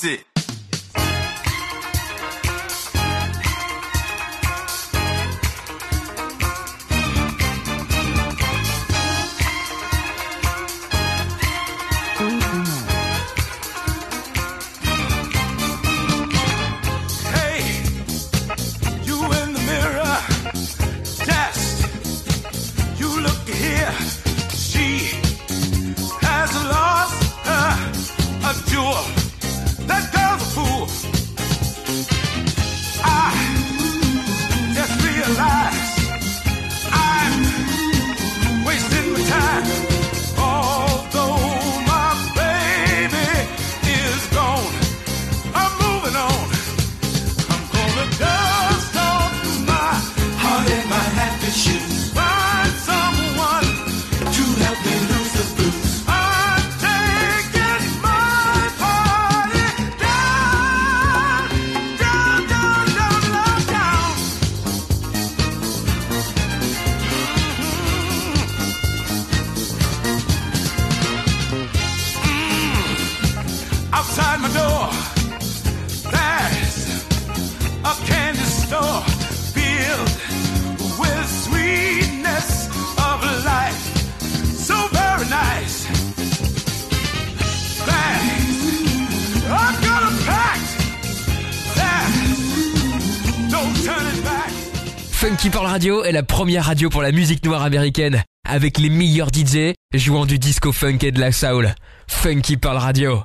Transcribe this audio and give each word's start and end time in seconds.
Find 0.00 0.29
Radio 95.80 96.04
est 96.04 96.12
la 96.12 96.22
première 96.22 96.66
radio 96.66 96.90
pour 96.90 97.00
la 97.00 97.10
musique 97.10 97.42
noire 97.42 97.62
américaine, 97.62 98.22
avec 98.46 98.76
les 98.76 98.90
meilleurs 98.90 99.30
DJ 99.32 99.72
jouant 99.94 100.26
du 100.26 100.38
disco 100.38 100.72
funk 100.72 100.98
et 101.00 101.10
de 101.10 101.18
la 101.18 101.32
soul. 101.32 101.74
Funky 102.06 102.58
Pearl 102.58 102.76
Radio. 102.76 103.22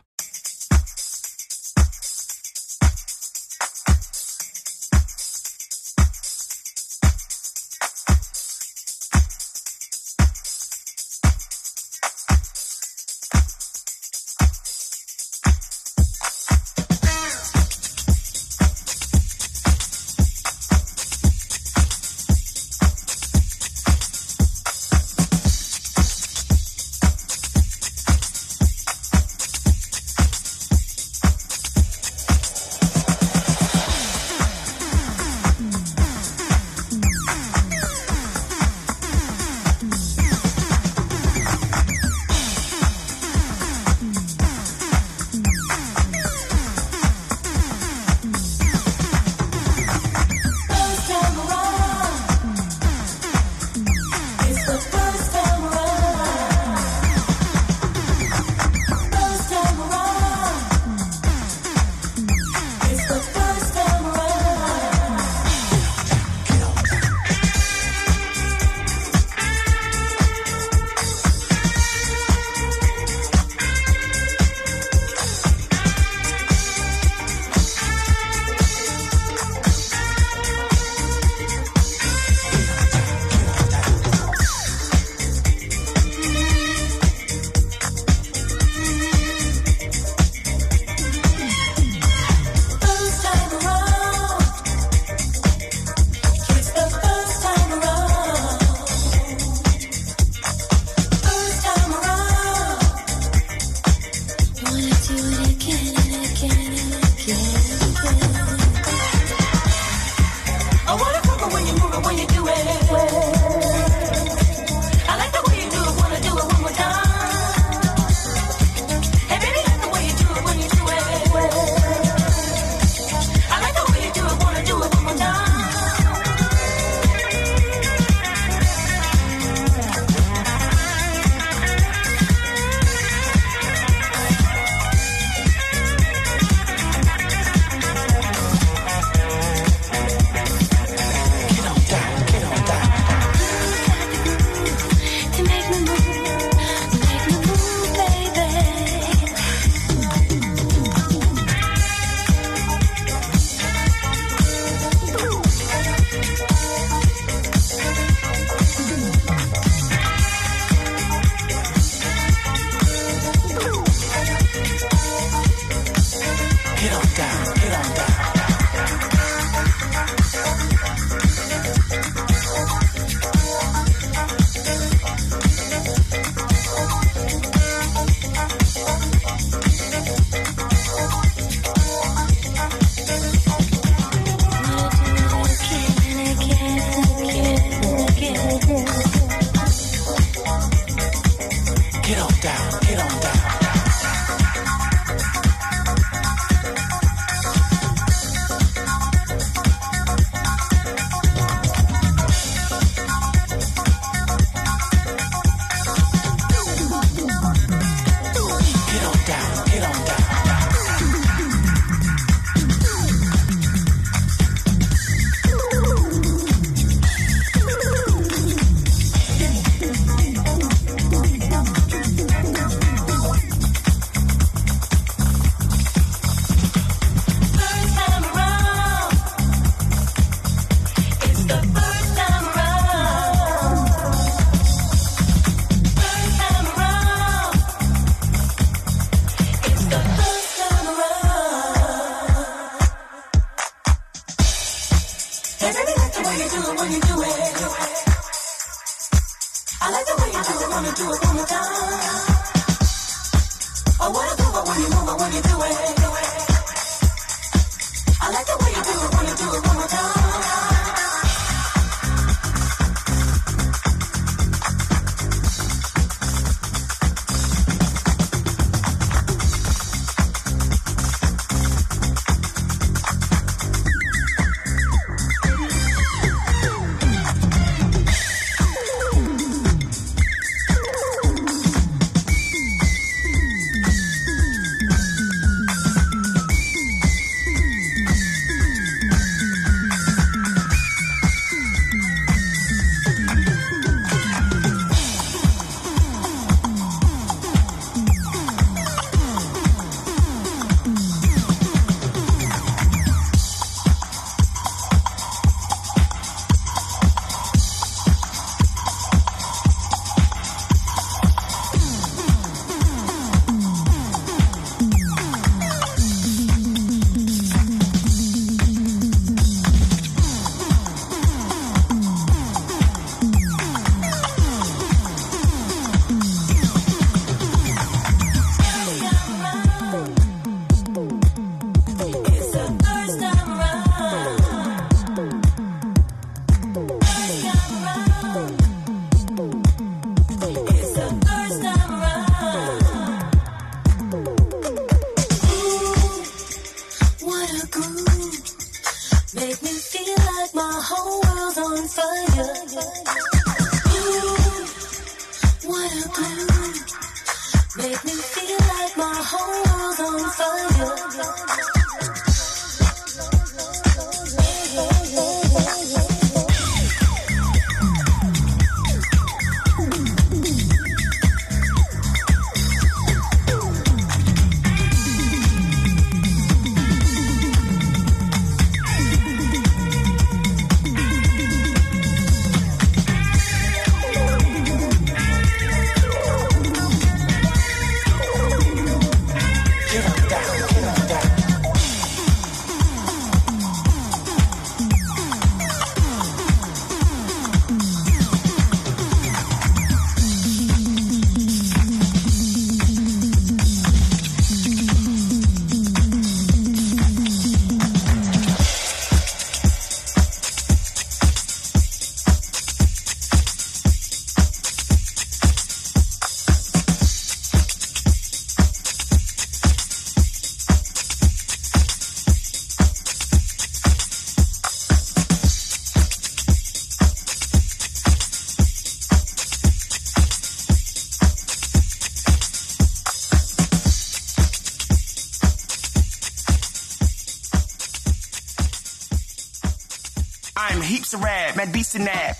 Something 441.98 442.35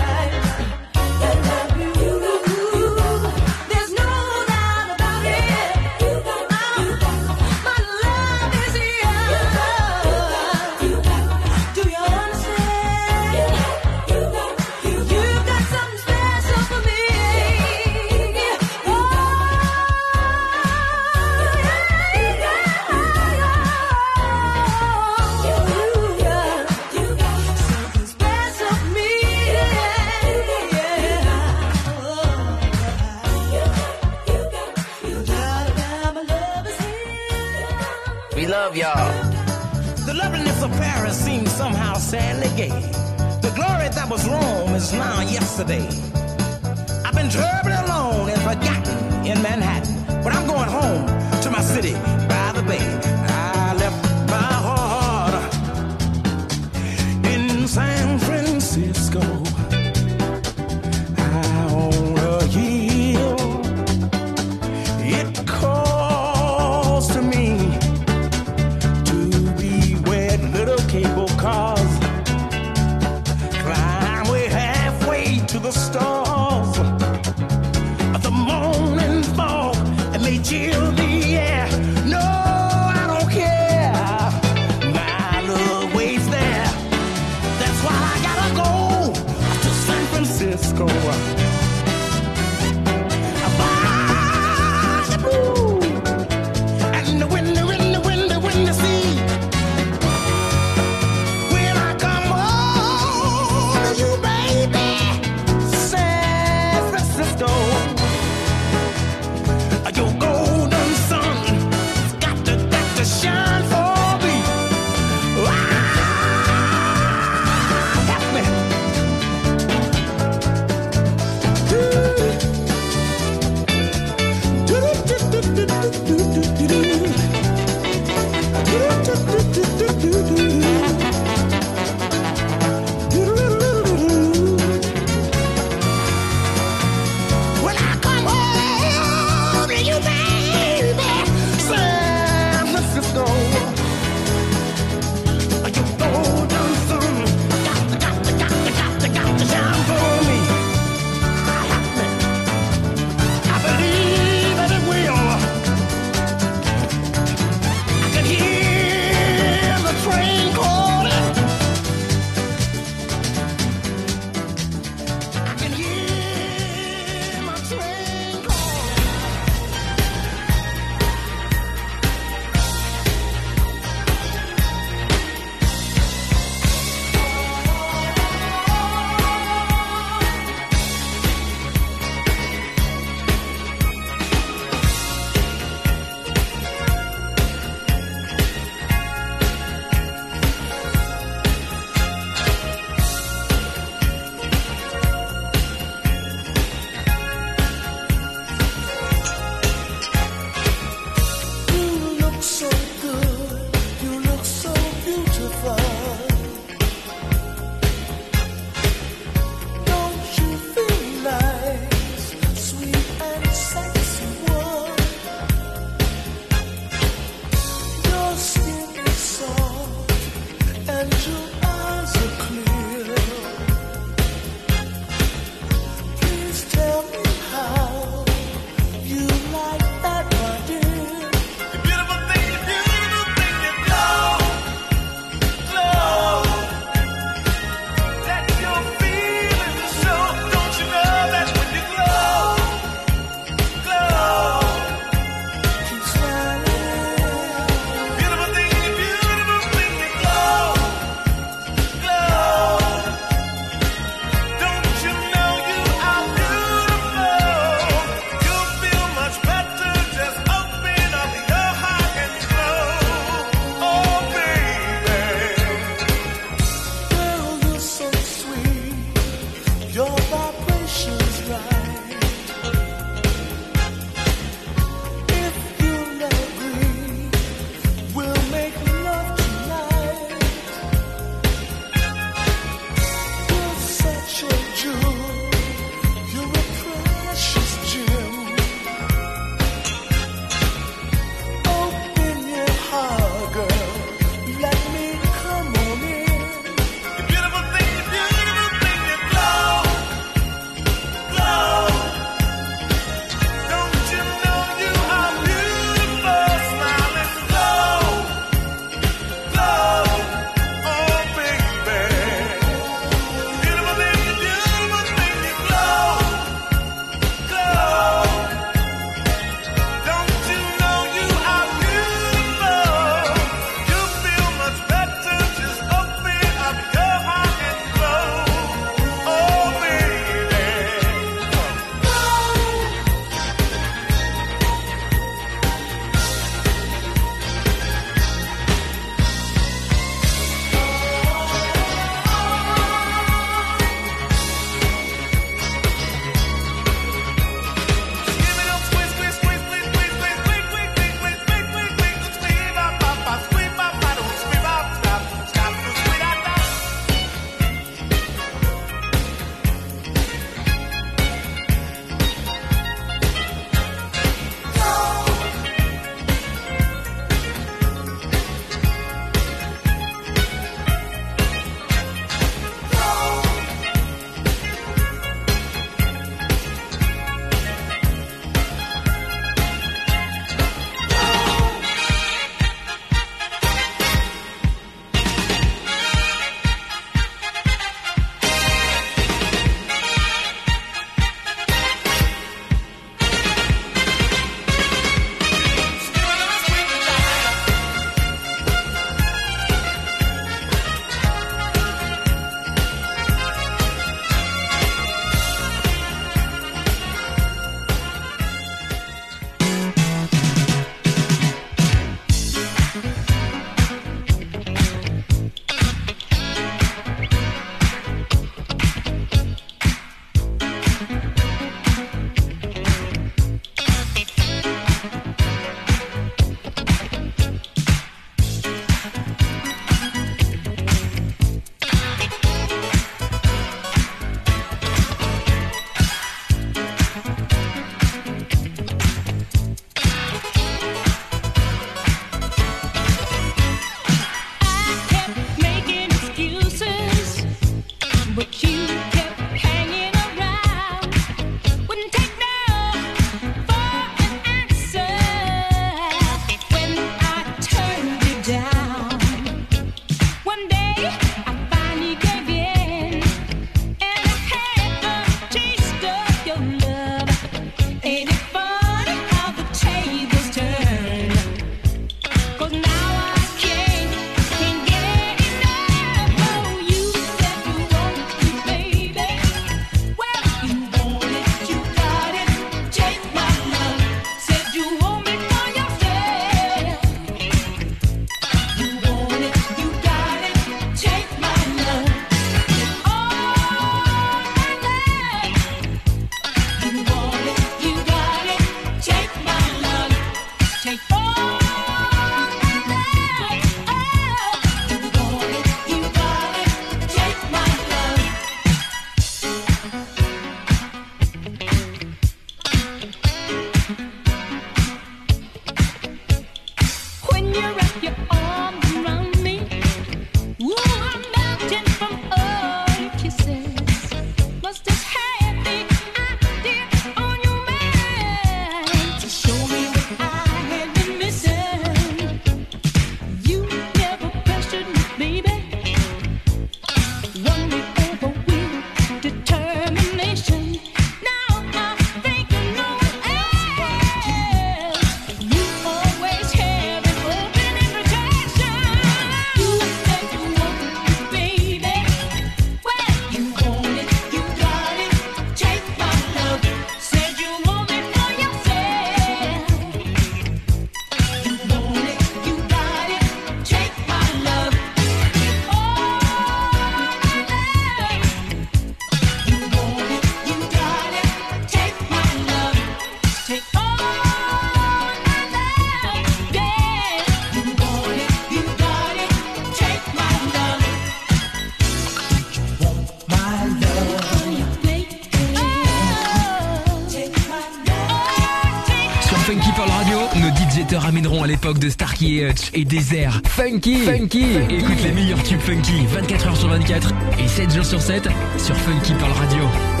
à 590.93 591.47
l'époque 591.47 591.79
de 591.79 591.89
Starkey 591.89 592.25
et 592.25 592.49
Hutch 592.49 592.69
et 592.73 592.83
Désert. 592.83 593.41
Funky, 593.45 593.99
funky. 593.99 594.43
Écoute 594.69 595.01
les 595.03 595.11
meilleurs 595.11 595.41
tubes 595.41 595.61
funky 595.61 596.05
24 596.07 596.47
h 596.49 596.55
sur 596.57 596.67
24 596.67 597.13
et 597.39 597.47
7 597.47 597.73
jours 597.73 597.85
sur 597.85 598.01
7 598.01 598.27
sur 598.57 598.75
Funky 598.75 599.13
Pearl 599.13 599.31
Radio. 599.31 600.00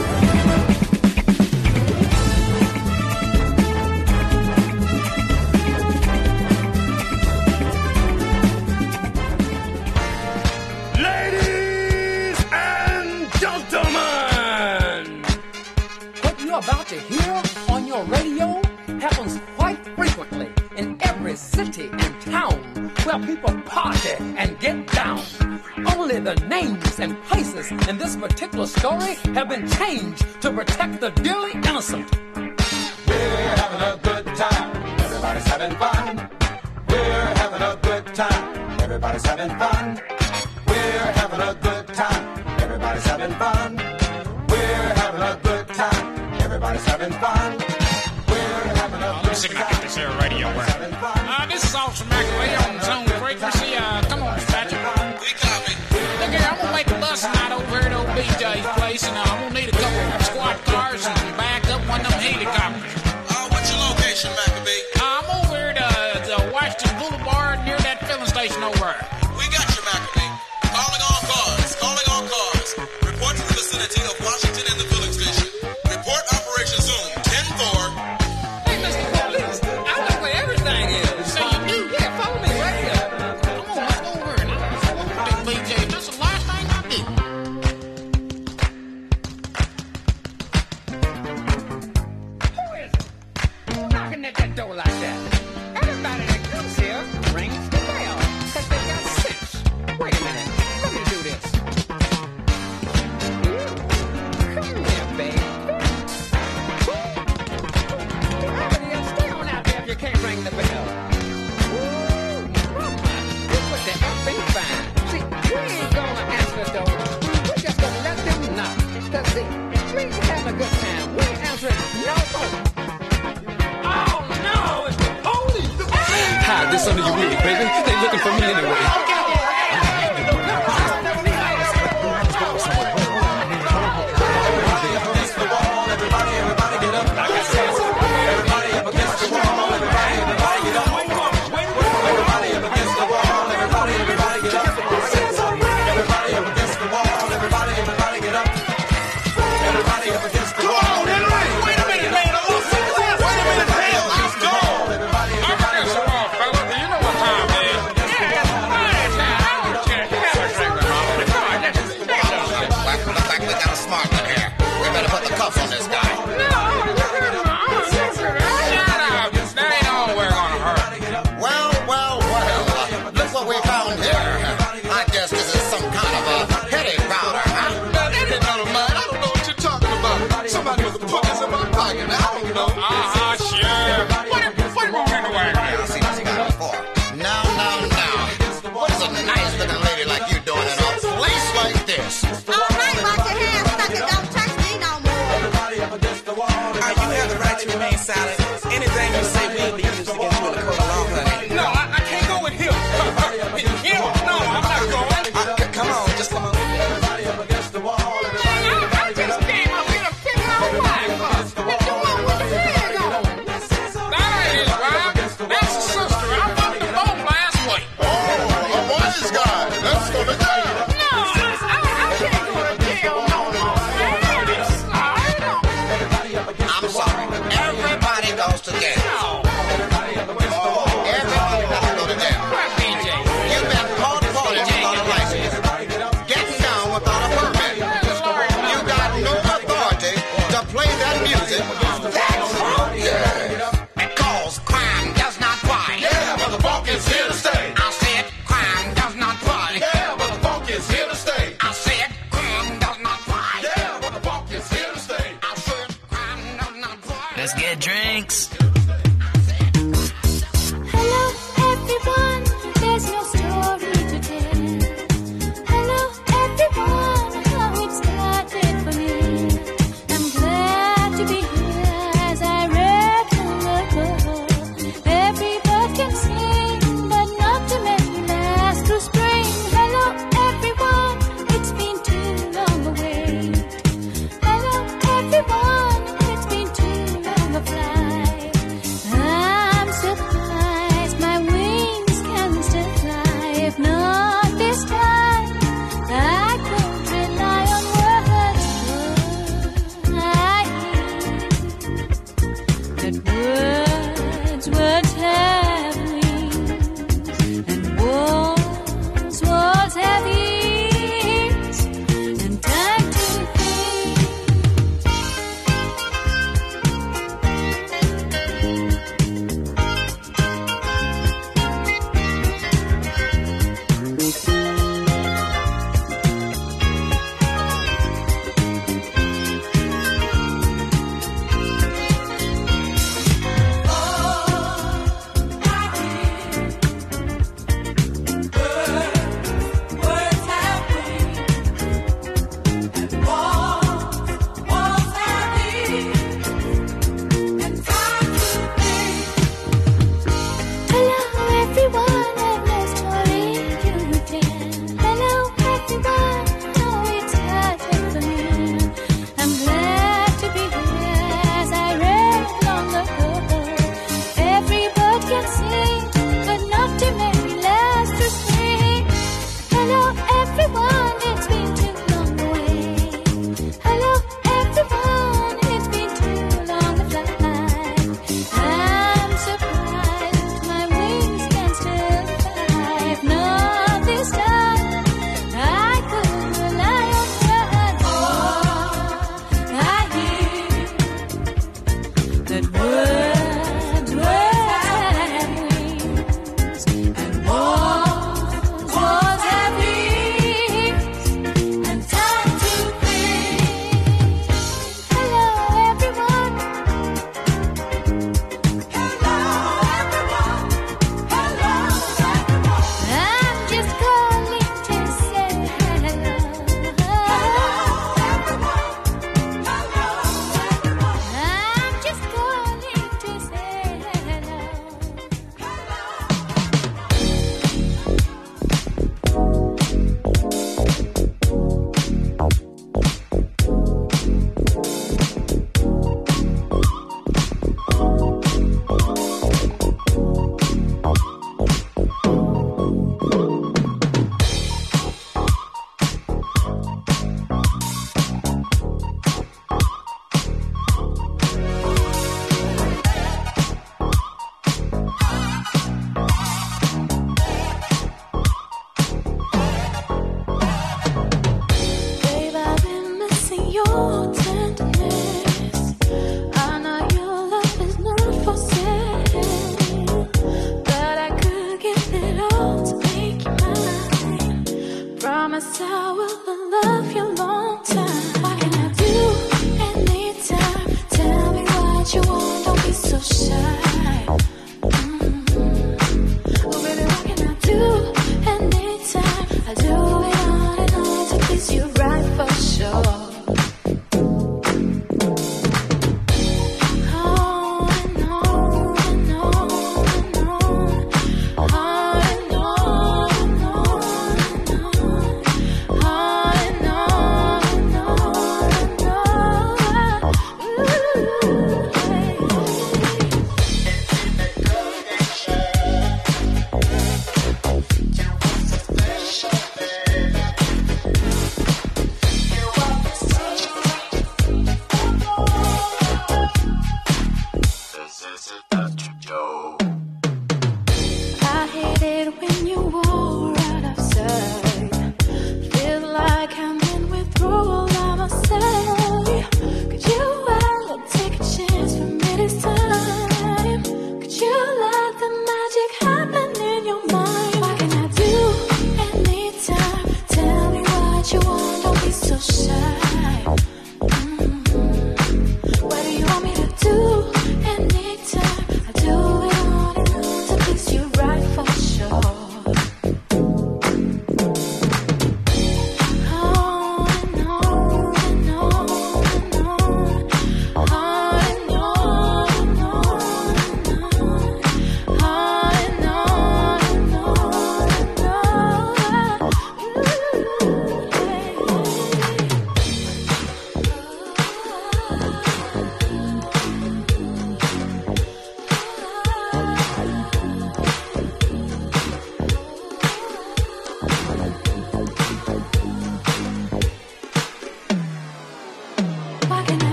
particular 28.21 28.67
story 28.67 29.15
have 29.33 29.49
been 29.49 29.67
changed 29.67 30.23
to 30.41 30.51
protect 30.51 31.01
the 31.01 31.09
dearly 31.09 31.53
innocent. 31.53 32.07
We're 32.35 33.55
having 33.61 33.81
a 33.81 33.97
good 34.03 34.25
time. 34.35 34.99
Everybody's 34.99 35.45
having 35.45 35.75
fun. 35.77 36.29
We're 36.87 37.33
having 37.41 37.61
a 37.63 37.79
good 37.81 38.05
time. 38.13 38.79
Everybody's 38.79 39.25
having 39.25 39.49
fun. 39.57 40.01
We're 40.67 41.11
having 41.19 41.41
a 41.41 41.53
good 41.55 41.87
time. 41.95 42.23
Everybody's 42.61 43.05
having 43.05 43.33
fun. 43.33 43.75
We're 44.49 44.93
having 45.01 45.21
a 45.21 45.39
good 45.41 45.67
time. 45.69 46.33
Everybody's 46.41 46.85
having 46.85 47.13
fun. 47.13 47.57
We're 48.29 48.73
having 48.81 49.01
a 49.01 49.13
good 49.13 49.23
time. 49.23 49.29
I'm 49.29 49.35
sick 49.35 49.59
of 49.59 49.81
this 49.81 49.97
air 49.97 50.11
radio. 50.21 50.47
Uh, 50.47 51.45
this 51.47 51.63
is 51.63 51.73
Officer 51.73 52.05
McAleer. 52.05 52.60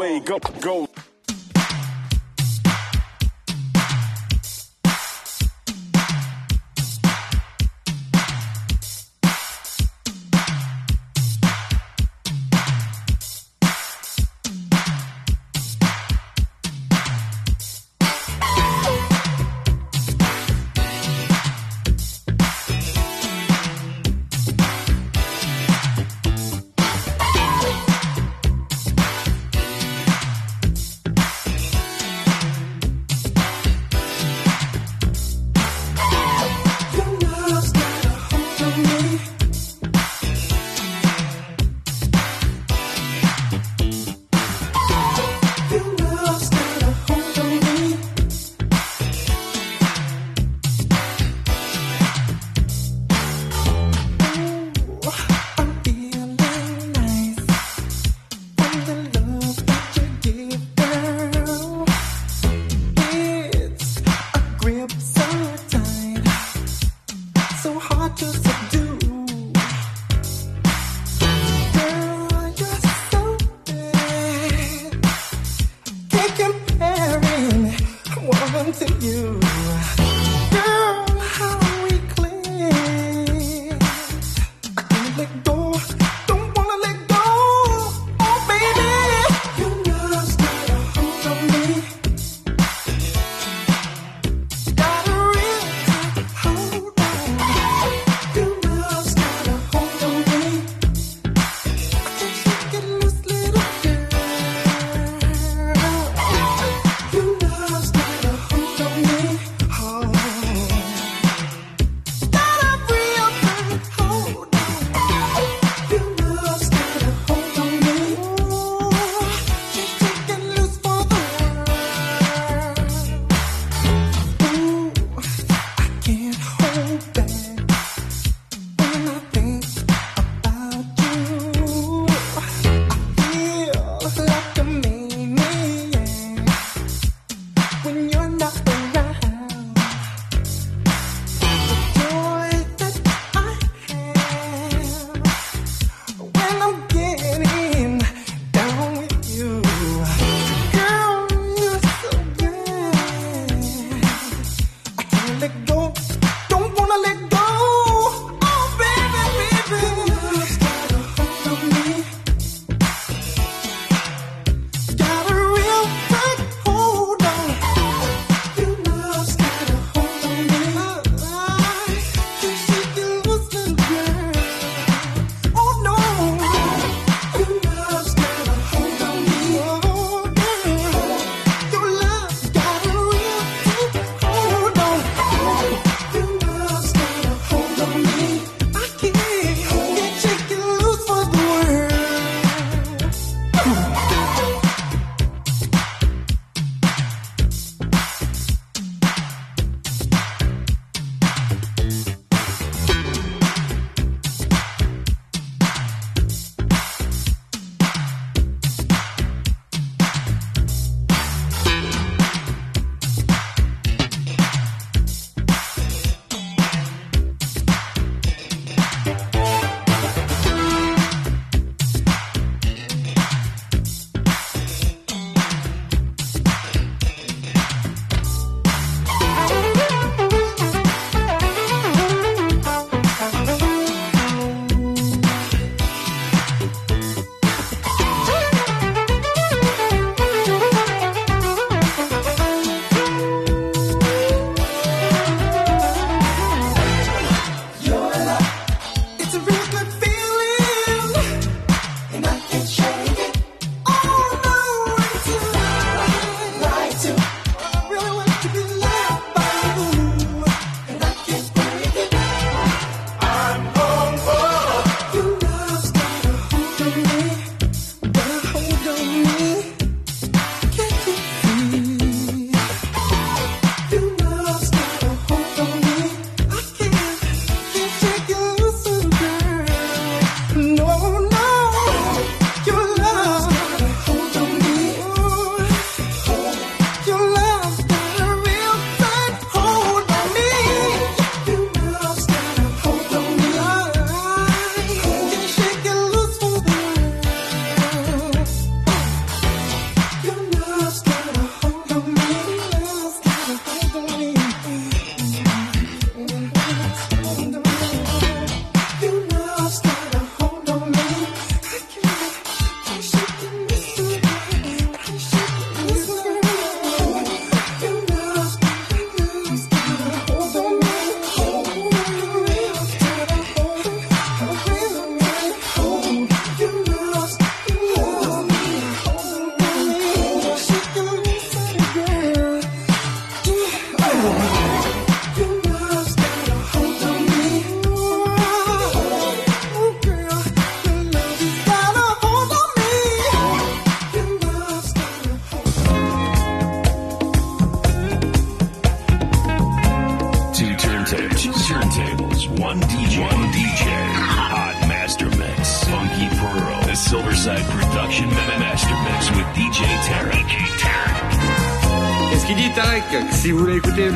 Go, 0.00 0.38
go. 0.62 0.89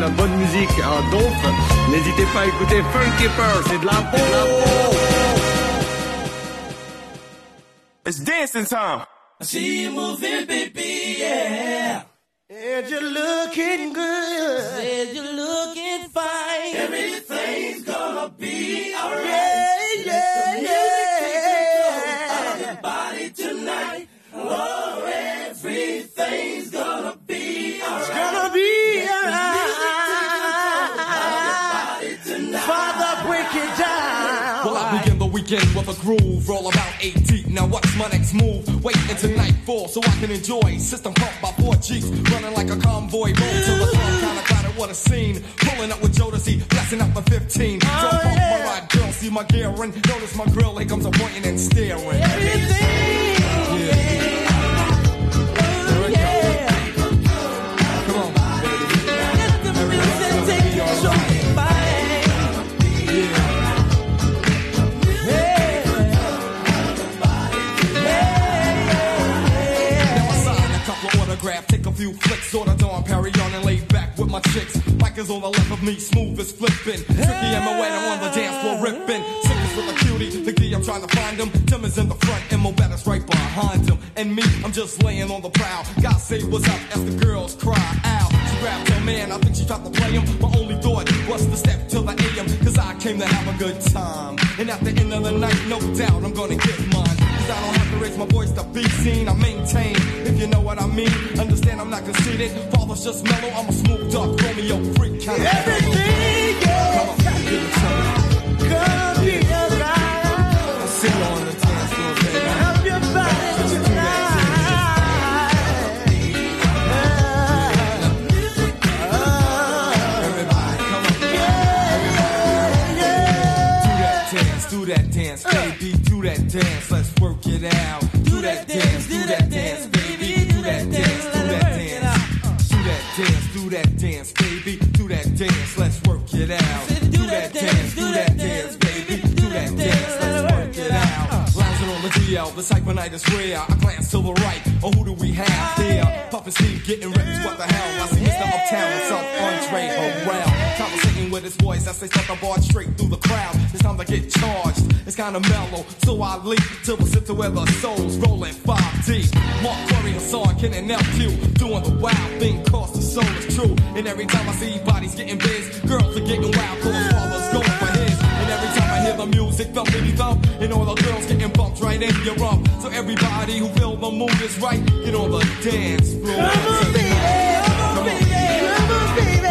la 0.04 0.10
bonne 0.10 0.36
musique 0.36 0.76
en 0.84 1.00
donf, 1.10 1.38
n'hésitez 1.90 2.26
pas 2.34 2.40
à 2.40 2.46
écouter 2.46 2.82
Funky 2.92 3.28
Pearl, 3.36 3.62
c'est 3.68 3.80
de 3.80 3.86
la 3.86 4.00
peau. 4.10 4.96
It's 8.06 8.20
dancing 8.20 8.66
time. 8.66 9.06
I 9.40 9.44
see 9.44 9.82
you 9.84 9.90
moving, 9.92 10.44
baby, 10.46 11.16
yeah. 11.20 12.02
And 12.50 12.86
you're 12.90 13.10
looking 13.20 13.93
enjoy. 40.34 40.78
System 40.78 41.14
pumped 41.14 41.40
by 41.40 41.50
four 41.52 41.74
Jeeps, 41.76 42.06
running 42.30 42.54
like 42.54 42.70
a 42.70 42.76
convoy. 42.76 43.32
Roll 43.32 43.58
to 43.66 43.72
the 43.78 43.88
club, 43.92 44.20
kinda 44.20 44.42
clouded, 44.42 44.76
what 44.76 44.90
a 44.90 44.94
scene. 44.94 45.42
Pulling 45.58 45.92
up 45.92 46.02
with 46.02 46.14
Jodeci, 46.14 46.68
blessing 46.68 47.00
out 47.00 47.14
for 47.14 47.22
15. 47.22 47.78
Don't 47.78 47.90
oh, 47.90 48.20
yeah. 48.24 48.58
my 48.58 48.64
ride, 48.64 48.88
girl, 48.90 49.12
see 49.12 49.30
my 49.30 49.44
gear 49.44 49.70
and 49.70 49.94
notice 50.08 50.36
my 50.36 50.46
grill 50.46 50.78
on 85.34 85.42
the 85.42 85.50
prowl. 85.50 85.73
dance, 134.04 134.32
baby, 134.32 134.76
do 134.92 135.08
that 135.08 135.24
dance. 135.36 135.78
Let's 135.78 136.03
The 142.54 142.62
typewriter 142.62 143.16
is 143.16 143.28
rare. 143.34 143.58
I 143.58 143.74
glance 143.80 144.12
to 144.12 144.18
the 144.18 144.32
right. 144.32 144.62
Oh, 144.80 144.92
who 144.92 145.04
do 145.04 145.12
we 145.14 145.32
have 145.32 145.76
here? 145.76 146.04
Oh, 146.06 146.30
Puffin' 146.30 146.52
Steve 146.52 146.86
getting 146.86 147.10
ripped. 147.10 147.44
What 147.44 147.58
the 147.58 147.64
hell? 147.64 148.04
I 148.04 148.06
see 148.06 148.20
Mr. 148.22 148.46
Uptown 148.46 148.92
and 148.94 149.02
self 149.10 149.26
entree 149.42 149.90
around. 149.90 150.78
Conversating 150.78 151.30
with 151.32 151.42
his 151.42 151.56
voice 151.56 151.88
as 151.88 151.98
they 151.98 152.06
step 152.06 152.26
the 152.28 152.38
bar 152.40 152.56
straight 152.62 152.96
through 152.96 153.08
the 153.08 153.16
crowd. 153.16 153.56
It's 153.72 153.82
time 153.82 153.98
to 153.98 154.04
get 154.04 154.30
charged. 154.30 154.86
It's 155.04 155.16
kinda 155.16 155.40
mellow. 155.40 155.84
So 156.04 156.22
I 156.22 156.36
leap 156.44 156.62
to 156.84 156.94
the 156.94 157.06
sit 157.06 157.26
to 157.26 157.34
where 157.34 157.50
the 157.50 157.66
soul's 157.82 158.18
rolling 158.18 158.52
five 158.52 159.04
deep. 159.04 159.34
Mark 159.60 159.88
Curry, 159.88 160.12
Hassan, 160.12 160.56
Ken, 160.60 160.74
and 160.74 160.88
LQ. 160.88 161.54
Doing 161.58 161.82
the 161.82 161.96
wild 161.98 162.38
thing, 162.38 162.64
cause 162.66 162.92
the 162.92 163.02
soul 163.02 163.36
is 163.36 163.56
true. 163.56 163.74
And 163.96 164.06
every 164.06 164.26
time 164.26 164.48
I 164.48 164.52
see 164.52 164.78
bodies 164.84 165.16
getting 165.16 165.38
biz, 165.38 165.80
girls 165.80 166.16
are 166.16 166.20
getting 166.20 166.52
wild, 166.52 166.80
cause 166.82 166.92
the 166.92 167.14
father's 167.14 167.52
going 167.52 167.73
music 169.64 169.74
felt 169.74 169.94
really 169.94 170.16
loved, 170.16 170.46
and 170.60 170.72
all 170.72 170.84
the 170.84 170.94
girls 171.02 171.26
getting 171.26 171.52
bumped 171.52 171.80
right 171.80 172.02
in 172.02 172.14
your 172.24 172.34
rump. 172.36 172.68
So 172.80 172.88
everybody 172.88 173.58
who 173.58 173.68
feel 173.68 173.96
the 173.96 174.10
mood 174.10 174.40
is 174.40 174.58
right, 174.58 174.84
get 175.04 175.14
on 175.14 175.30
the 175.30 175.40
dance 175.62 176.14
floor. 176.14 176.36
Come 176.36 176.74
on, 176.74 176.92
baby, 176.92 177.10
come 177.66 177.98
on, 177.98 178.04
baby, 178.04 178.66
come 178.76 178.90
on, 178.90 179.16
baby. 179.16 179.43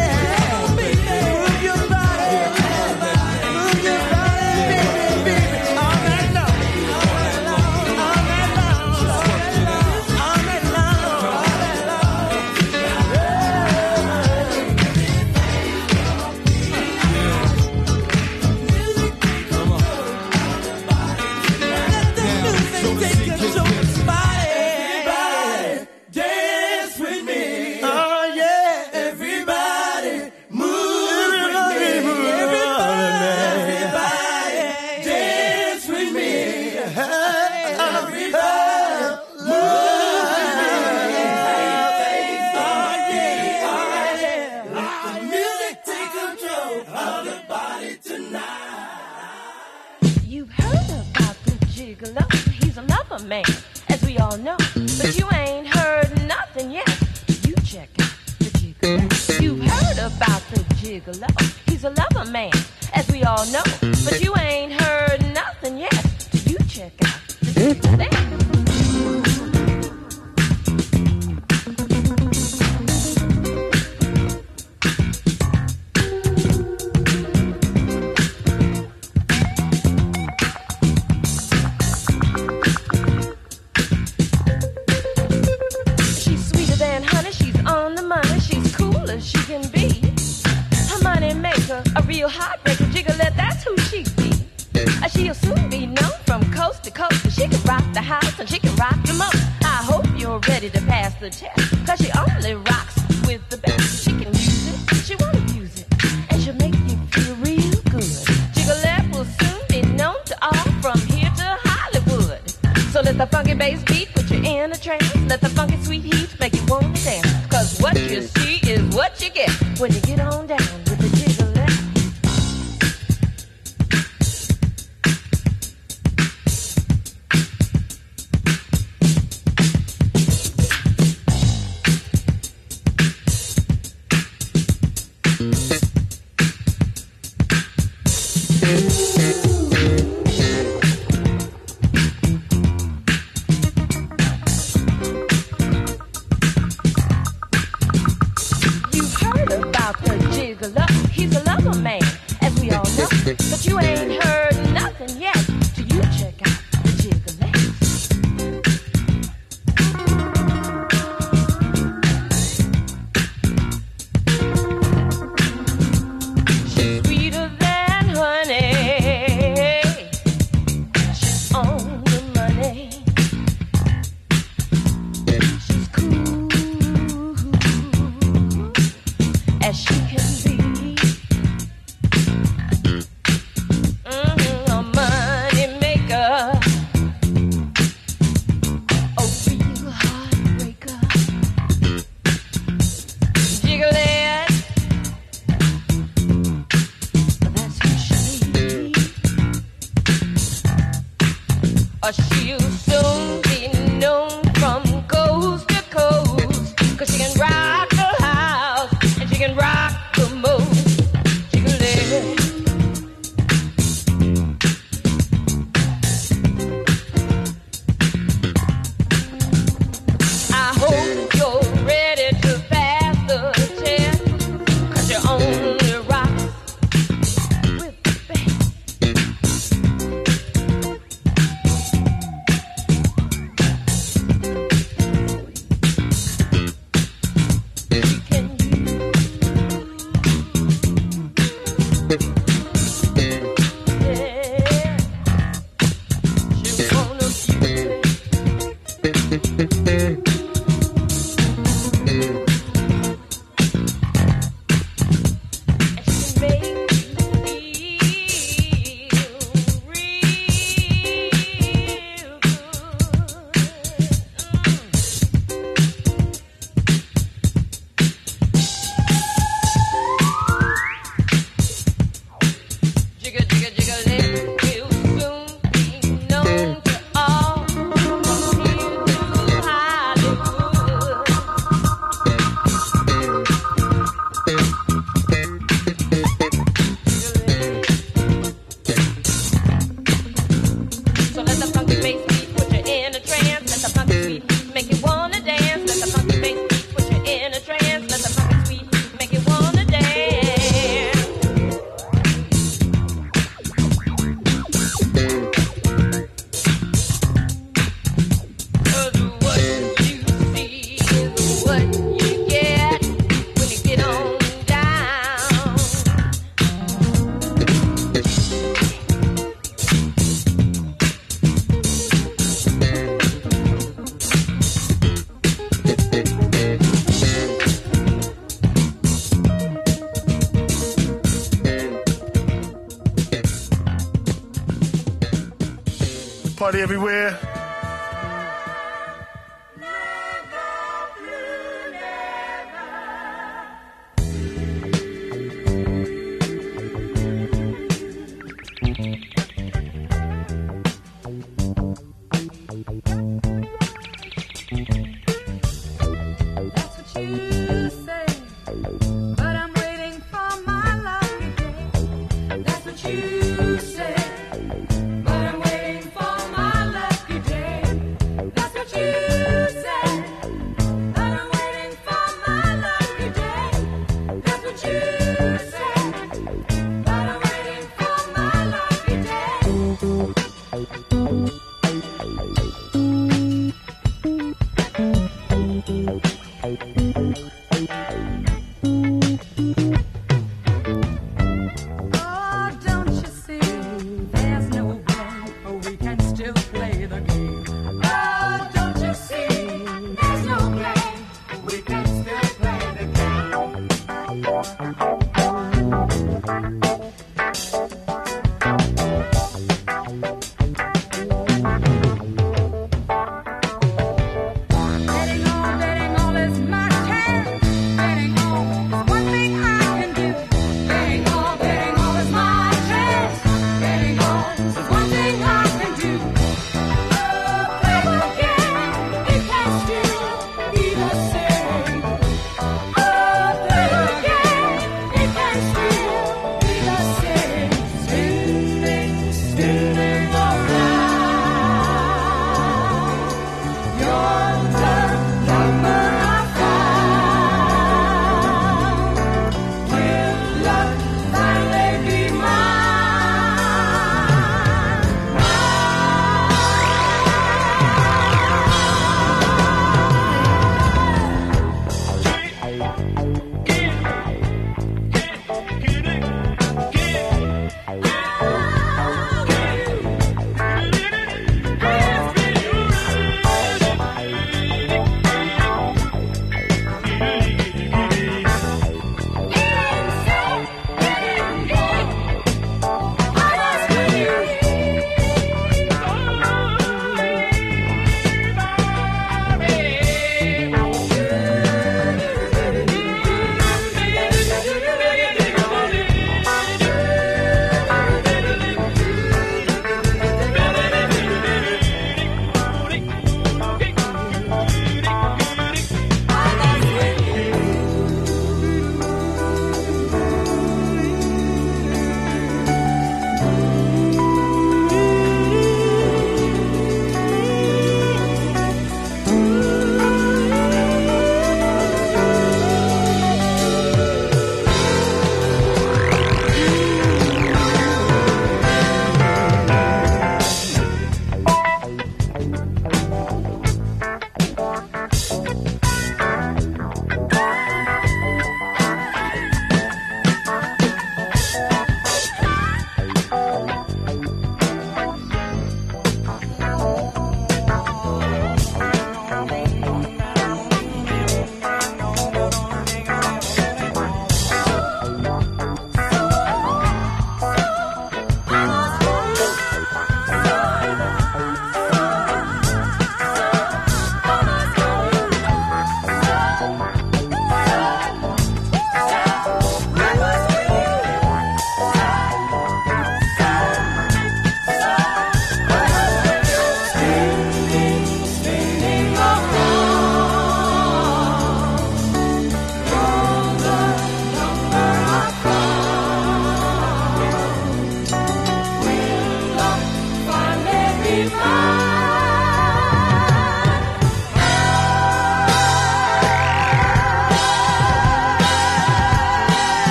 Everywhere. 336.84 337.22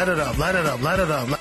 Light 0.00 0.08
it 0.08 0.18
up, 0.18 0.38
light 0.38 0.54
it 0.54 0.64
up, 0.64 0.80
light 0.80 0.98
it 0.98 1.10
up, 1.10 1.39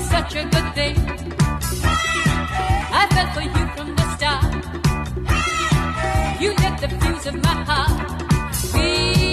such 0.00 0.34
a 0.36 0.44
good 0.44 0.74
thing. 0.74 0.96
I 3.00 3.06
fell 3.14 3.28
for 3.34 3.40
you 3.40 3.66
from 3.76 3.96
the 3.96 4.06
start. 4.16 4.44
You 6.40 6.50
lit 6.50 6.74
the 6.82 6.88
fuse 7.00 7.26
of 7.26 7.42
my 7.42 7.54
heart. 7.68 7.94
We've 8.74 9.27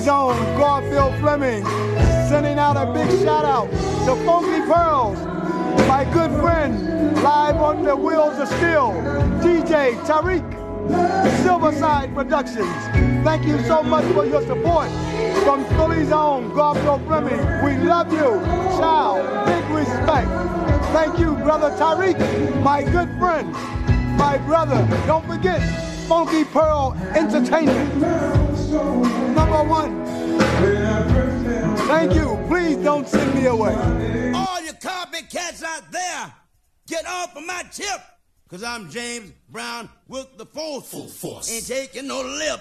Philly's 0.00 0.08
own 0.08 0.34
Garfield 0.56 1.14
Fleming. 1.20 1.62
Sending 2.26 2.58
out 2.58 2.78
a 2.78 2.90
big 2.90 3.10
shout 3.22 3.44
out 3.44 3.70
to 4.06 4.16
Funky 4.24 4.62
Pearls, 4.62 5.18
my 5.86 6.08
good 6.14 6.30
friend, 6.40 7.12
live 7.22 7.56
on 7.56 7.82
the 7.82 7.94
wheels 7.94 8.38
of 8.38 8.48
steel, 8.48 8.92
DJ 9.42 9.92
Tariq, 10.06 10.40
Silverside 11.42 12.14
Productions. 12.14 12.72
Thank 13.24 13.46
you 13.46 13.60
so 13.64 13.82
much 13.82 14.06
for 14.14 14.24
your 14.24 14.40
support 14.46 14.88
from 15.44 15.66
Philly's 15.76 16.12
own 16.12 16.54
Garfield 16.54 17.04
Fleming. 17.04 17.38
We 17.62 17.76
love 17.86 18.10
you. 18.10 18.40
Ciao, 18.78 19.20
big 19.44 19.64
respect. 19.76 20.30
Thank 20.94 21.18
you, 21.18 21.34
brother 21.44 21.76
Tariq, 21.76 22.16
my 22.62 22.84
good 22.84 23.10
friend, 23.18 23.52
my 24.16 24.38
brother. 24.46 24.78
Don't 25.06 25.26
forget, 25.26 25.60
Funky 26.08 26.44
Pearl 26.44 26.96
Entertainment. 27.14 29.19
Number 29.34 29.62
one. 29.62 30.06
Thank 31.86 32.14
you. 32.14 32.38
Please 32.48 32.76
don't 32.78 33.06
send 33.06 33.34
me 33.34 33.46
away. 33.46 33.74
All 34.34 34.60
you 34.62 34.72
copycats 34.72 35.62
out 35.62 35.90
there, 35.90 36.32
get 36.86 37.06
off 37.06 37.36
of 37.36 37.44
my 37.44 37.62
tip. 37.72 38.00
Cause 38.48 38.64
I'm 38.64 38.90
James 38.90 39.32
Brown 39.48 39.88
with 40.08 40.36
the 40.36 40.44
force. 40.44 40.90
Full 40.90 41.06
force. 41.06 41.52
Ain't 41.52 41.66
taking 41.66 42.08
no 42.08 42.20
lip. 42.20 42.60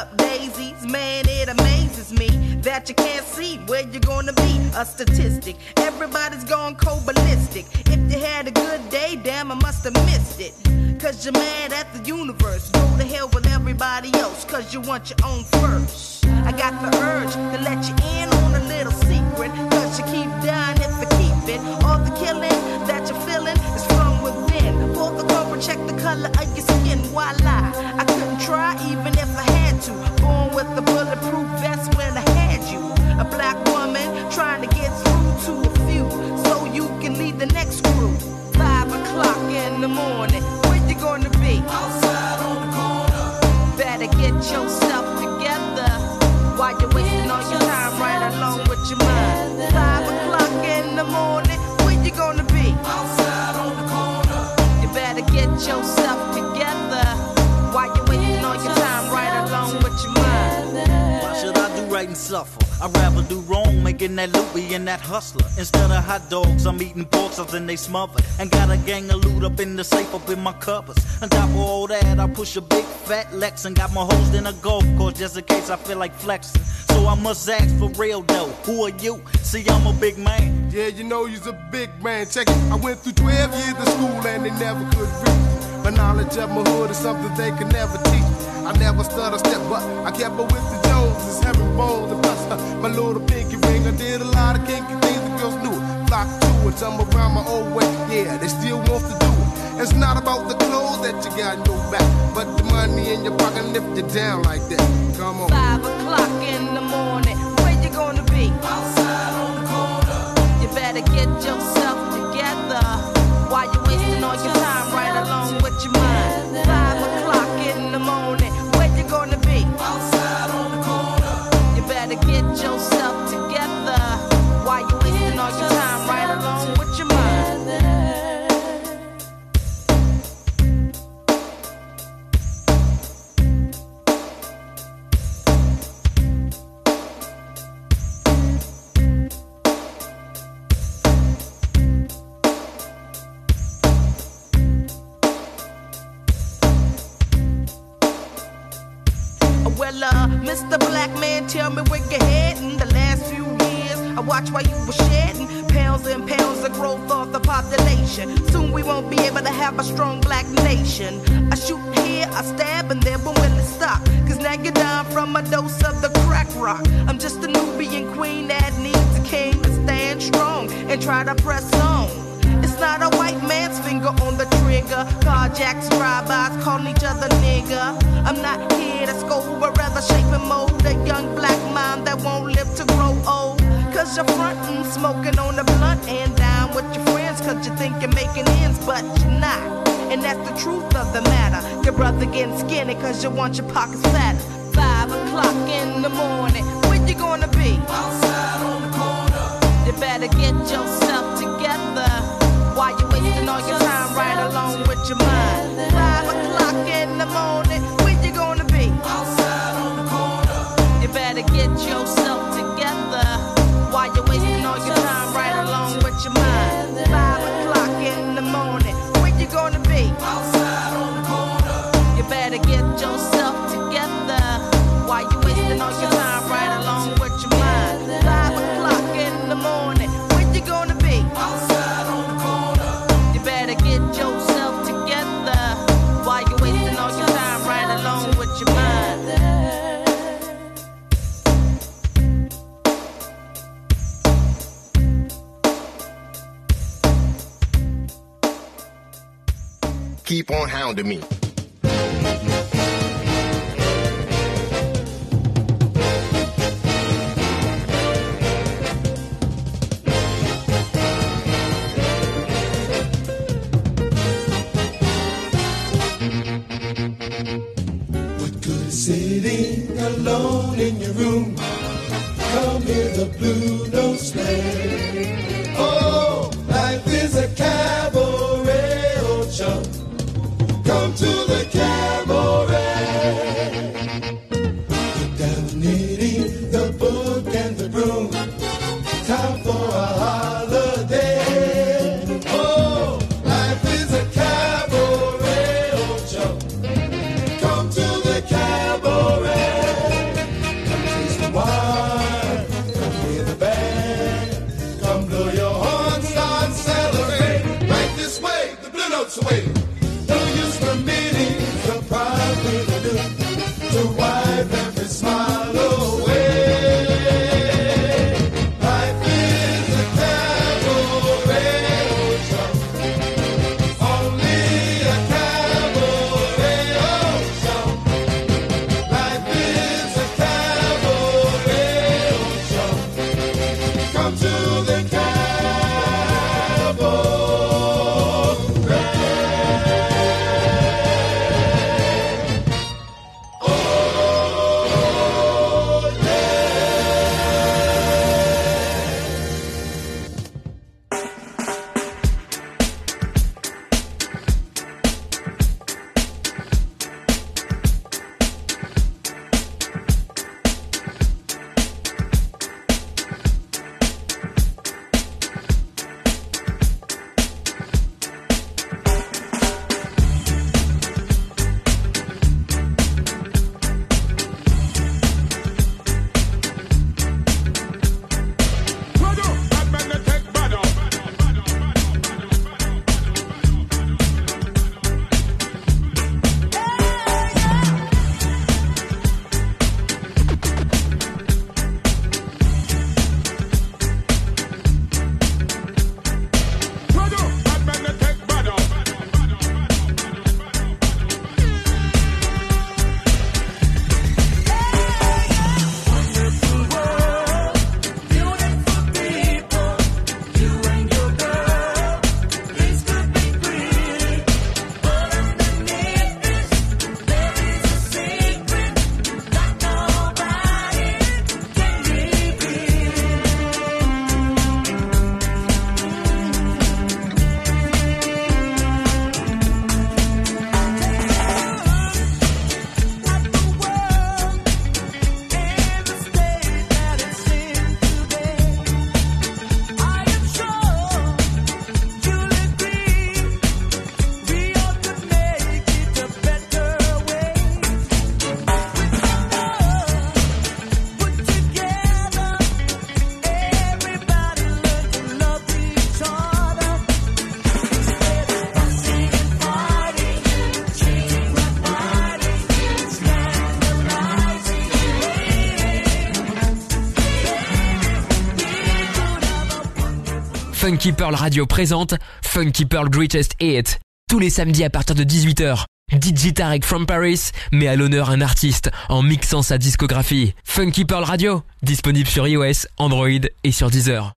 up 0.00 0.16
daisies. 0.16 0.86
Man, 0.86 1.24
it 1.28 1.48
amazes 1.48 2.12
me 2.12 2.28
that 2.62 2.88
you 2.88 2.94
can't 2.94 3.26
see 3.26 3.58
where 3.68 3.86
you're 3.92 4.08
gonna 4.12 4.32
be. 4.32 4.52
A 4.74 4.84
statistic, 4.84 5.56
everybody's 5.76 6.44
gone 6.44 6.74
cold. 6.76 7.02
If 7.06 8.12
you 8.12 8.18
had 8.18 8.48
a 8.48 8.50
good 8.50 8.82
day, 8.88 9.18
damn, 9.22 9.52
I 9.52 9.56
must 9.56 9.84
have 9.84 9.94
missed 10.10 10.40
it. 10.40 10.54
Cause 11.00 11.24
you're 11.24 11.32
mad 11.32 11.72
at 11.72 11.92
the 11.92 12.02
universe. 12.04 12.70
Go 12.70 12.84
to 12.98 13.04
hell 13.04 13.28
with 13.28 13.46
everybody 13.46 14.10
else, 14.14 14.44
cause 14.44 14.72
you 14.72 14.80
want 14.80 15.10
your 15.10 15.18
own 15.24 15.44
first. 15.44 16.26
I 16.48 16.52
got 16.52 16.74
the 16.84 16.90
urge 17.10 17.34
to 17.34 17.58
let 17.68 17.80
you 17.88 17.94
in 18.18 18.28
on 18.40 18.54
a 18.54 18.64
little 18.74 18.92
secret. 18.92 19.50
Cause 19.72 19.98
you 19.98 20.04
keep 20.06 20.30
dying 20.44 20.78
if 20.86 20.94
you 21.02 21.08
keep 21.20 21.40
it. 21.54 21.60
All 21.84 21.98
the 21.98 22.14
killing 22.24 22.60
that 22.88 23.02
you're 23.08 23.20
feeling 23.28 23.58
is 23.76 23.84
from 23.92 24.22
within. 24.22 24.94
Pull 24.94 25.12
the 25.20 25.29
check 25.60 25.78
the 25.86 25.92
color 26.00 26.30
of 26.40 26.56
your 26.56 26.66
skin. 26.66 26.98
Why 27.12 27.32
lie? 27.44 27.72
I 27.98 28.04
couldn't 28.04 28.40
try 28.40 28.72
even 28.90 29.12
if 29.12 29.30
I 29.36 29.46
had 29.58 29.80
to. 29.82 29.92
Born 30.22 30.54
with 30.54 30.78
a 30.78 30.82
bulletproof 30.82 31.48
vest 31.60 31.94
when 31.96 32.16
I 32.16 32.28
had 32.30 32.62
you. 32.72 32.80
A 33.20 33.24
black 33.24 33.56
woman 33.66 34.08
trying 34.32 34.66
to 34.66 34.74
get 34.74 34.90
through 35.02 35.32
to 35.46 35.68
a 35.68 35.72
few 35.86 36.08
so 36.44 36.64
you 36.64 36.86
can 37.02 37.18
lead 37.18 37.38
the 37.38 37.46
next 37.46 37.82
group. 37.92 38.18
Five 38.54 38.88
o'clock 38.88 39.42
in 39.50 39.80
the 39.82 39.88
morning, 39.88 40.42
where 40.64 40.88
you 40.88 40.94
gonna 40.94 41.30
be? 41.44 41.62
Outside 41.68 42.40
on 42.48 42.56
the 42.64 42.70
corner. 42.76 43.76
Better 43.76 44.06
get 44.16 44.34
yourself. 44.52 45.19
I'd 62.82 62.96
rather 62.96 63.22
do 63.22 63.40
wrong, 63.40 63.82
making 63.82 64.16
that 64.16 64.32
loot, 64.32 64.54
being 64.54 64.86
that 64.86 65.00
hustler. 65.00 65.46
Instead 65.58 65.90
of 65.90 66.02
hot 66.02 66.30
dogs, 66.30 66.64
I'm 66.66 66.80
eating 66.80 67.04
pork 67.04 67.34
chops 67.34 67.52
and 67.52 67.68
they 67.68 67.76
smother. 67.76 68.22
And 68.38 68.50
got 68.50 68.70
a 68.70 68.78
gang 68.78 69.10
of 69.10 69.24
loot 69.24 69.44
up 69.44 69.60
in 69.60 69.76
the 69.76 69.84
safe, 69.84 70.14
up 70.14 70.28
in 70.30 70.40
my 70.40 70.54
cupboards. 70.54 71.04
On 71.22 71.28
top 71.28 71.50
of 71.50 71.56
all 71.56 71.86
that, 71.88 72.18
I 72.18 72.26
push 72.26 72.56
a 72.56 72.62
big 72.62 72.84
fat 72.84 73.32
Lex 73.34 73.64
and 73.66 73.76
got 73.76 73.92
my 73.92 74.02
hoes 74.02 74.34
in 74.34 74.46
a 74.46 74.52
golf 74.54 74.84
course 74.96 75.18
just 75.18 75.36
in 75.36 75.44
case 75.44 75.68
I 75.68 75.76
feel 75.76 75.98
like 75.98 76.14
flexing. 76.14 76.62
So 76.88 77.06
I 77.06 77.14
must 77.14 77.48
ask 77.48 77.76
for 77.78 77.90
real 77.90 78.22
though, 78.22 78.48
who 78.64 78.84
are 78.84 78.96
you? 78.98 79.22
See, 79.42 79.64
I'm 79.68 79.86
a 79.86 79.92
big 79.92 80.16
man. 80.16 80.70
Yeah, 80.70 80.86
you 80.86 81.04
know 81.04 81.26
you's 81.26 81.46
a 81.46 81.52
big 81.70 81.90
man. 82.02 82.28
Check 82.28 82.48
it. 82.48 82.72
I 82.72 82.76
went 82.76 83.00
through 83.00 83.12
12 83.12 83.52
years 83.52 83.74
of 83.74 83.88
school 83.88 84.26
and 84.26 84.44
they 84.44 84.50
never 84.50 84.84
could 84.90 85.08
reach. 85.22 85.59
My 85.84 85.90
knowledge 85.90 86.36
of 86.36 86.50
my 86.50 86.62
hood 86.70 86.90
is 86.90 86.98
something 86.98 87.34
they 87.36 87.50
can 87.52 87.68
never 87.70 87.96
teach. 88.10 88.30
I 88.68 88.72
never 88.78 89.02
stutter 89.02 89.36
a 89.36 89.38
step, 89.38 89.62
but 89.68 89.82
I 90.04 90.10
kept 90.10 90.38
up 90.38 90.52
with 90.52 90.66
the 90.70 90.78
Joneses, 90.88 91.42
having 91.42 91.74
bones 91.76 92.12
and 92.12 92.22
plus 92.22 92.40
uh, 92.50 92.56
my 92.80 92.88
little 92.88 93.20
pinky 93.20 93.56
ring. 93.56 93.86
I 93.86 93.90
did 93.92 94.20
a 94.20 94.24
lot 94.24 94.58
of 94.58 94.66
kinky 94.66 94.94
things 95.00 95.20
the 95.22 95.30
girls 95.38 95.56
knew. 95.64 95.72
it. 95.72 96.08
Flock 96.08 96.28
to 96.40 96.68
it, 96.68 96.78
some 96.78 97.00
around 97.00 97.32
my 97.34 97.44
old 97.46 97.74
way. 97.74 97.88
Yeah, 98.10 98.36
they 98.36 98.48
still 98.48 98.78
want 98.78 99.04
to 99.08 99.16
do 99.18 99.30
it. 99.32 99.80
It's 99.82 99.94
not 99.94 100.16
about 100.20 100.48
the 100.48 100.54
clothes 100.66 101.00
that 101.02 101.16
you 101.24 101.30
got 101.36 101.58
in 101.58 101.64
your 101.64 101.80
back, 101.90 102.34
but 102.34 102.46
the 102.58 102.64
money 102.64 103.14
in 103.14 103.24
your 103.24 103.36
pocket 103.38 103.64
lift 103.72 103.96
you 103.96 104.06
down 104.14 104.42
like 104.42 104.62
that. 104.68 104.84
Come 105.16 105.40
on. 105.40 105.48
Five 105.48 105.80
o'clock 105.80 106.30
in 106.44 106.74
the 106.74 106.82
morning, 106.82 107.38
where 107.62 107.82
you 107.82 107.88
gonna 107.90 108.22
be? 108.24 108.52
Outside 108.62 109.32
on 109.42 109.50
the 109.56 109.64
corner. 109.72 110.62
You 110.62 110.68
better 110.74 111.00
get 111.00 111.28
yourself 111.42 111.79
I 154.40 154.52
while 154.52 154.62
you 154.62 154.86
were 154.86 154.92
shedding 154.92 155.46
pounds 155.68 156.06
and 156.06 156.26
pounds 156.26 156.64
of 156.64 156.72
growth 156.72 157.10
of 157.10 157.30
the 157.30 157.40
population. 157.40 158.36
Soon 158.48 158.72
we 158.72 158.82
won't 158.82 159.10
be 159.10 159.18
able 159.20 159.40
to 159.40 159.50
have 159.50 159.78
a 159.78 159.84
strong 159.84 160.22
black 160.22 160.46
nation. 160.64 161.20
I 161.52 161.56
shoot 161.56 161.82
here, 161.98 162.26
I 162.32 162.42
stab, 162.42 162.90
and 162.90 163.02
then 163.02 163.22
when 163.22 163.34
will 163.34 163.58
it 163.58 163.64
stop? 163.64 164.02
Cause 164.26 164.38
now 164.38 164.54
you're 164.54 164.72
down 164.72 165.04
from 165.06 165.36
a 165.36 165.42
dose 165.42 165.82
of 165.84 166.00
the 166.00 166.08
crack 166.24 166.48
rock. 166.56 166.82
I'm 167.06 167.18
just 167.18 167.44
a 167.44 167.48
Nubian 167.48 168.14
queen 168.14 168.48
that 168.48 168.72
needs 168.78 169.18
a 169.18 169.22
king 169.24 169.60
to 169.62 169.74
stand 169.84 170.22
strong 170.22 170.72
and 170.90 171.02
try 171.02 171.22
to 171.22 171.34
press 171.34 171.70
on. 171.74 172.08
It's 172.64 172.80
not 172.80 173.02
a 173.02 173.14
white 173.18 173.42
man's 173.46 173.78
finger 173.80 174.08
on 174.08 174.38
the 174.38 174.46
trigger. 174.62 175.04
Carjacks, 175.20 175.90
drive-bys, 175.90 176.64
calling 176.64 176.86
each 176.86 177.04
other 177.04 177.28
nigga. 177.44 177.94
I'm 178.24 178.40
not 178.40 178.72
here 178.72 179.06
to 179.06 179.14
scold, 179.20 179.60
but 179.60 179.76
rather 179.76 180.00
shape 180.00 180.32
and 180.32 180.48
mold 180.48 180.86
a 180.86 180.94
young 181.06 181.34
black 181.34 181.60
mind 181.74 182.06
that 182.06 182.18
won't 182.22 182.46
live 182.46 182.74
to. 182.76 182.89
Cause 184.00 184.16
you're 184.16 184.24
frontin', 184.28 184.82
smoking 184.84 185.38
on 185.38 185.56
the 185.56 185.64
blunt 185.76 186.08
and 186.08 186.34
down 186.34 186.74
with 186.74 186.86
your 186.94 187.04
friends. 187.08 187.38
Cause 187.42 187.66
you 187.66 187.76
think 187.76 188.00
you're 188.00 188.10
making 188.14 188.48
ends, 188.64 188.78
but 188.86 189.04
you're 189.20 189.38
not. 189.38 189.60
And 190.10 190.22
that's 190.22 190.40
the 190.48 190.56
truth 190.56 190.96
of 190.96 191.12
the 191.12 191.20
matter. 191.20 191.60
Your 191.84 191.92
brother 191.92 192.24
getting 192.24 192.58
skinny 192.58 192.94
cause 192.94 193.22
you 193.22 193.28
want 193.28 193.58
your 193.58 193.68
pockets 193.68 194.00
fatter. 194.00 194.38
Five 194.72 195.12
o'clock 195.12 195.54
in 195.68 196.00
the 196.00 196.08
morning, 196.08 196.64
where 196.88 197.06
you 197.06 197.14
gonna 197.14 197.48
be? 197.48 197.76
Outside 197.90 198.62
on 198.64 198.80
the 198.80 198.96
corner. 198.96 199.84
You 199.84 199.92
better 200.00 200.28
get 200.28 200.54
yourself 200.72 201.38
together. 201.38 202.08
Why 202.72 202.96
you 202.98 203.06
wasting 203.08 203.50
all 203.50 203.60
your 203.68 203.78
time 203.80 204.16
right 204.16 204.46
along 204.48 204.88
with 204.88 205.06
your 205.10 205.18
mind? 205.18 205.49
Keep 250.30 250.52
on 250.52 250.68
hounding 250.68 251.08
me. 251.08 251.20
Sitting 268.88 269.98
alone 269.98 270.78
in 270.78 271.00
your 271.00 271.12
room? 271.14 271.56
Come 271.56 272.82
hear 272.82 273.08
the 273.16 273.34
blue 273.36 273.88
notes 273.88 274.30
play. 274.30 275.59
Funky 470.90 471.12
Pearl 471.12 471.36
Radio 471.36 471.66
présente 471.66 472.16
Funky 472.42 472.84
Pearl 472.84 473.08
Greatest 473.08 473.54
Hit. 473.60 474.00
Tous 474.28 474.40
les 474.40 474.50
samedis 474.50 474.82
à 474.82 474.90
partir 474.90 475.14
de 475.14 475.22
18h. 475.22 475.84
DJ 476.10 476.52
from 476.82 477.06
Paris 477.06 477.52
met 477.70 477.86
à 477.86 477.94
l'honneur 477.94 478.30
un 478.30 478.40
artiste 478.40 478.90
en 479.08 479.22
mixant 479.22 479.62
sa 479.62 479.78
discographie. 479.78 480.52
Funky 480.64 481.04
Pearl 481.04 481.22
Radio, 481.22 481.62
disponible 481.84 482.28
sur 482.28 482.48
iOS, 482.48 482.88
Android 482.98 483.28
et 483.62 483.70
sur 483.70 483.88
Deezer. 483.88 484.32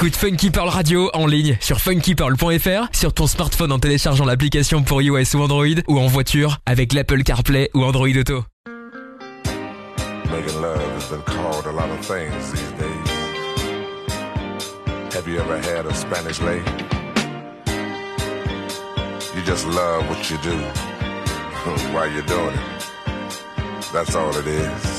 Écoute 0.00 0.16
Funky 0.16 0.50
Pearl 0.50 0.70
Radio 0.70 1.10
en 1.12 1.26
ligne 1.26 1.58
sur 1.60 1.78
funkypearl.fr, 1.78 2.88
sur 2.90 3.12
ton 3.12 3.26
smartphone 3.26 3.70
en 3.70 3.78
téléchargeant 3.78 4.24
l'application 4.24 4.82
pour 4.82 5.02
iOS 5.02 5.36
ou 5.36 5.42
Android, 5.42 5.66
ou 5.88 5.98
en 5.98 6.06
voiture 6.06 6.56
avec 6.64 6.94
l'Apple 6.94 7.22
CarPlay 7.22 7.68
ou 7.74 7.84
Android 7.84 8.16
Auto. 8.18 8.42
Making 10.30 10.62
love 10.62 10.80
has 10.96 11.10
been 11.10 11.20
called 11.26 11.66
a 11.66 11.72
lot 11.72 11.90
of 11.90 12.00
things 12.00 12.50
these 12.50 12.72
days. 12.78 13.10
Have 15.12 15.28
you 15.28 15.38
ever 15.38 15.58
had 15.58 15.84
a 15.84 15.92
Spanish 15.92 16.40
lady? 16.40 16.64
You 19.36 19.42
just 19.44 19.66
love 19.66 20.08
what 20.08 20.30
you 20.30 20.38
do 20.42 20.56
while 21.92 22.10
you're 22.10 22.22
doing 22.22 22.54
it. 22.54 22.90
That's 23.92 24.14
all 24.14 24.34
it 24.34 24.46
is. 24.46 24.89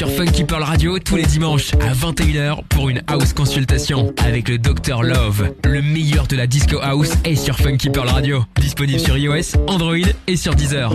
sur 0.00 0.08
Funky 0.08 0.44
Pearl 0.44 0.62
Radio 0.62 0.98
tous 0.98 1.16
les 1.16 1.26
dimanches 1.26 1.74
à 1.74 1.92
21h 1.92 2.64
pour 2.70 2.88
une 2.88 3.02
house 3.06 3.34
consultation 3.34 4.14
avec 4.16 4.48
le 4.48 4.56
Dr 4.56 5.02
Love. 5.02 5.52
Le 5.62 5.82
meilleur 5.82 6.26
de 6.26 6.36
la 6.36 6.46
disco 6.46 6.78
house 6.80 7.10
est 7.24 7.36
sur 7.36 7.58
Funky 7.58 7.90
Pearl 7.90 8.08
Radio. 8.08 8.42
Disponible 8.58 8.98
sur 8.98 9.18
iOS, 9.18 9.58
Android 9.66 9.96
et 10.26 10.36
sur 10.36 10.54
Deezer. 10.54 10.90